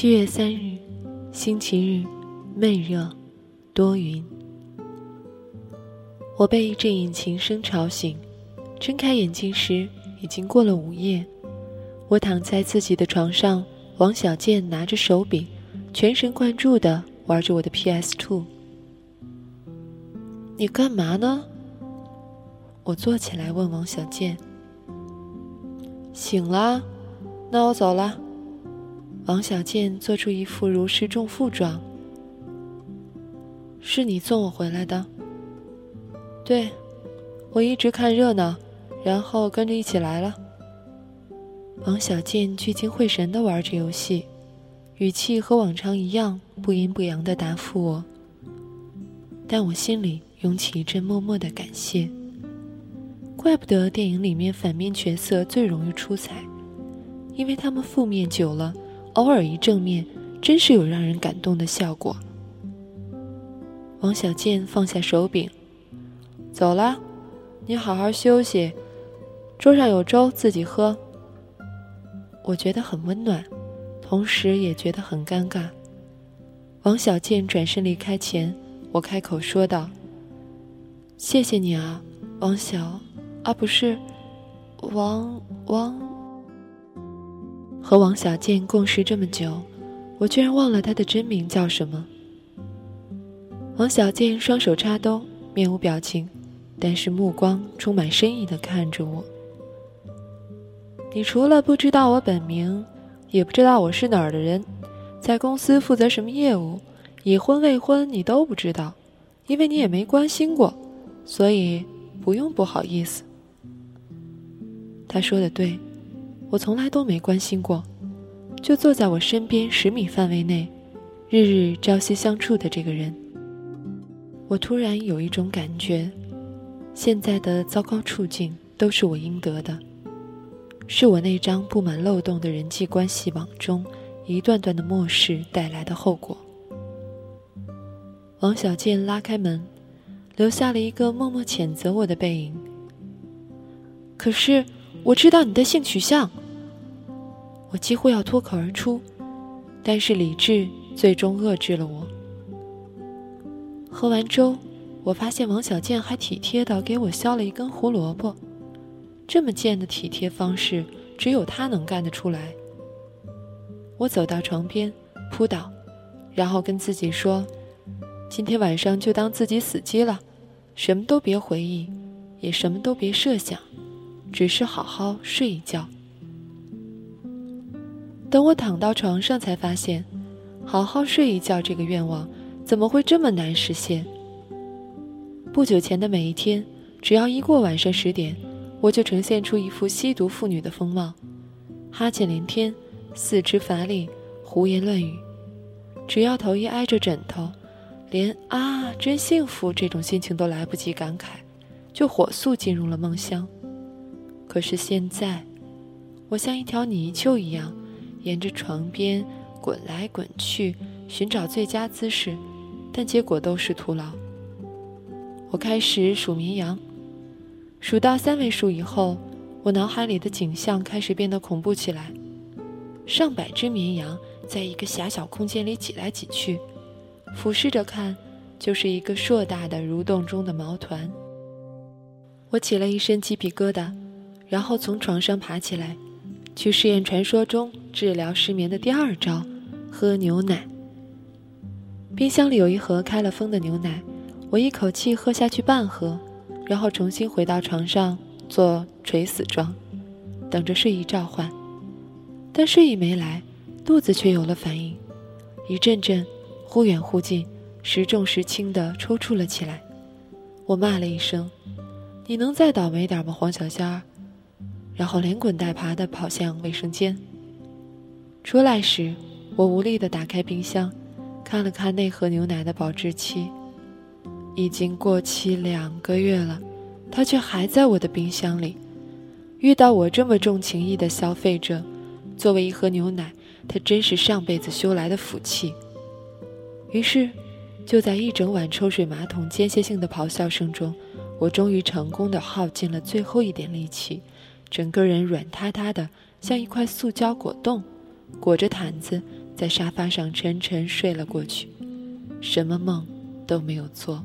[0.00, 0.78] 七月三日，
[1.32, 2.06] 星期日，
[2.54, 3.10] 闷热，
[3.74, 4.24] 多云。
[6.36, 8.16] 我被一阵引擎声吵醒，
[8.78, 9.88] 睁开眼睛时
[10.22, 11.26] 已经过了午夜。
[12.06, 13.64] 我躺在自己的床上，
[13.96, 15.44] 王小贱拿着手柄，
[15.92, 18.44] 全神贯注地玩着我的 PS Two。
[20.56, 21.42] 你干嘛呢？
[22.84, 24.38] 我坐起来问王小贱。
[26.12, 26.80] 醒了，
[27.50, 28.16] 那我走了。
[29.28, 31.78] 王小贱做出一副如释重负状。
[33.78, 35.04] 是你送我回来的？
[36.46, 36.70] 对，
[37.52, 38.56] 我一直看热闹，
[39.04, 40.34] 然后跟着一起来了。
[41.84, 44.24] 王小贱聚精会神地玩着游戏，
[44.96, 48.02] 语气和往常一样不阴不阳地答复我。
[49.46, 52.08] 但我心里涌起一阵默默的感谢。
[53.36, 56.42] 怪不得电影里面反面角色最容易出彩，
[57.34, 58.72] 因为他们负面久了。
[59.18, 60.06] 偶尔一正面，
[60.40, 62.16] 真是有让人感动的效果。
[63.98, 65.50] 王小贱放下手柄，
[66.52, 66.96] 走了，
[67.66, 68.72] 你好好休息。
[69.58, 70.96] 桌上有粥，自己喝。
[72.44, 73.44] 我觉得很温暖，
[74.00, 75.64] 同时也觉得很尴尬。
[76.84, 78.54] 王小贱转身离开前，
[78.92, 79.90] 我开口说道
[81.18, 82.00] ：“谢谢你啊，
[82.38, 83.00] 王小，
[83.42, 83.98] 啊不是，
[84.92, 86.00] 王王。”
[87.88, 89.62] 和王小贱共事这么久，
[90.18, 92.04] 我居然忘了他的真名叫什么。
[93.78, 95.22] 王小贱双手插兜，
[95.54, 96.28] 面无表情，
[96.78, 99.24] 但是目光充满深意的看着我。
[101.14, 102.84] 你除了不知道我本名，
[103.30, 104.62] 也不知道我是哪儿的人，
[105.18, 106.78] 在公司负责什么业务，
[107.22, 108.92] 已婚未婚你都不知道，
[109.46, 110.74] 因为你也没关心过，
[111.24, 111.82] 所以
[112.20, 113.22] 不用不好意思。
[115.08, 115.78] 他说的对。
[116.50, 117.82] 我从来都没关心过，
[118.62, 120.66] 就坐在我身边十米范围内，
[121.28, 123.14] 日日朝夕相处的这个人。
[124.48, 126.10] 我突然有一种感觉，
[126.94, 129.78] 现在的糟糕处境都是我应得的，
[130.86, 133.84] 是我那张布满漏洞的人际关系网中
[134.26, 136.34] 一段段的漠视带来的后果。
[138.40, 139.62] 王小贱拉开门，
[140.36, 142.56] 留下了一个默默谴责我的背影。
[144.16, 144.64] 可是。
[145.04, 146.28] 我知道你的性取向。
[147.70, 149.00] 我几乎要脱口而出，
[149.82, 152.06] 但是理智最终遏制了我。
[153.90, 154.56] 喝完粥，
[155.02, 158.34] 我发现王小贱还体贴的给我削了一根胡萝卜，
[159.26, 160.84] 这么贱的体贴方式，
[161.16, 162.54] 只有他能干得出来。
[163.96, 164.92] 我走到床边，
[165.32, 165.70] 扑倒，
[166.32, 167.44] 然后跟自己说
[168.30, 170.20] ：“今天晚上就当自己死机了，
[170.74, 171.90] 什么都别回忆，
[172.40, 173.58] 也什么都别设想。”
[174.30, 175.88] 只是好好睡一觉。
[178.30, 180.04] 等我躺到床上，才发现，
[180.64, 182.28] 好好睡一觉这个愿望
[182.64, 184.04] 怎么会这么难实现？
[185.52, 186.64] 不久前的每一天，
[187.00, 188.36] 只要一过晚上十点，
[188.80, 191.14] 我就呈现出一副吸毒妇女的风貌，
[191.90, 192.74] 哈欠连天，
[193.14, 194.08] 四肢乏力，
[194.44, 195.14] 胡言乱语。
[196.06, 197.50] 只要头一挨着枕头，
[198.10, 201.26] 连“啊，真幸福”这种心情都来不及感慨，
[201.92, 203.48] 就火速进入了梦乡。
[204.46, 205.42] 可是现在，
[206.28, 207.74] 我像一条泥鳅一样，
[208.28, 209.24] 沿着床边
[209.58, 210.76] 滚来滚去，
[211.08, 212.36] 寻找最佳姿势，
[212.92, 214.04] 但结果都是徒劳。
[215.50, 216.78] 我开始数绵羊，
[217.80, 219.16] 数到三位数以后，
[219.62, 222.12] 我脑海里的景象开始变得恐怖起来：
[223.06, 226.58] 上百只绵羊在一个狭小空间里挤来挤去，
[227.34, 228.14] 俯视着看，
[228.58, 231.10] 就是一个硕大的蠕动中的毛团。
[232.50, 233.90] 我起了一身鸡皮疙瘩。
[234.50, 235.94] 然后从床上爬起来，
[236.58, 239.44] 去试验传说中治疗失眠的第二招——
[239.92, 240.66] 喝牛奶。
[242.16, 244.02] 冰箱里有一盒开了封的牛奶，
[244.50, 246.18] 我一口气喝下去半盒，
[246.66, 248.18] 然后重新回到床上
[248.48, 249.72] 做垂死状，
[250.50, 251.48] 等着睡意召唤。
[252.52, 253.40] 但睡意没来，
[253.84, 254.96] 肚子却有了反应，
[255.68, 256.26] 一阵阵
[256.64, 257.46] 忽远忽近、
[257.84, 259.80] 时重时轻地抽搐了起来。
[260.66, 261.48] 我骂了一声
[262.26, 264.02] ：“你能再倒霉点吗，黄小仙儿？”
[264.98, 267.16] 然后连滚带爬地跑向卫生间。
[268.42, 269.14] 出来时，
[269.54, 270.92] 我无力地打开冰箱，
[271.44, 273.48] 看了看那盒牛奶的保质期，
[274.56, 276.60] 已经过期两个月了，
[277.12, 278.76] 它却还在我的冰箱里。
[279.60, 281.80] 遇到我这么重情义的消费者。
[282.36, 283.32] 作为一盒牛奶，
[283.68, 285.72] 它真是上辈子修来的福气。
[286.90, 287.30] 于是，
[287.86, 290.94] 就在一整晚抽水马桶间歇性的咆哮声中，
[291.38, 294.22] 我终于成功的耗尽了最后一点力气，
[294.70, 296.08] 整个人软塌塌的，
[296.40, 297.82] 像一块塑胶果冻，
[298.40, 299.22] 裹着毯子
[299.56, 301.68] 在沙发上沉沉睡了过去，
[302.40, 303.06] 什么梦
[303.46, 304.24] 都没有做。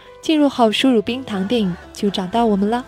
[0.21, 2.85] 进入后输入冰糖电影就找到我们了。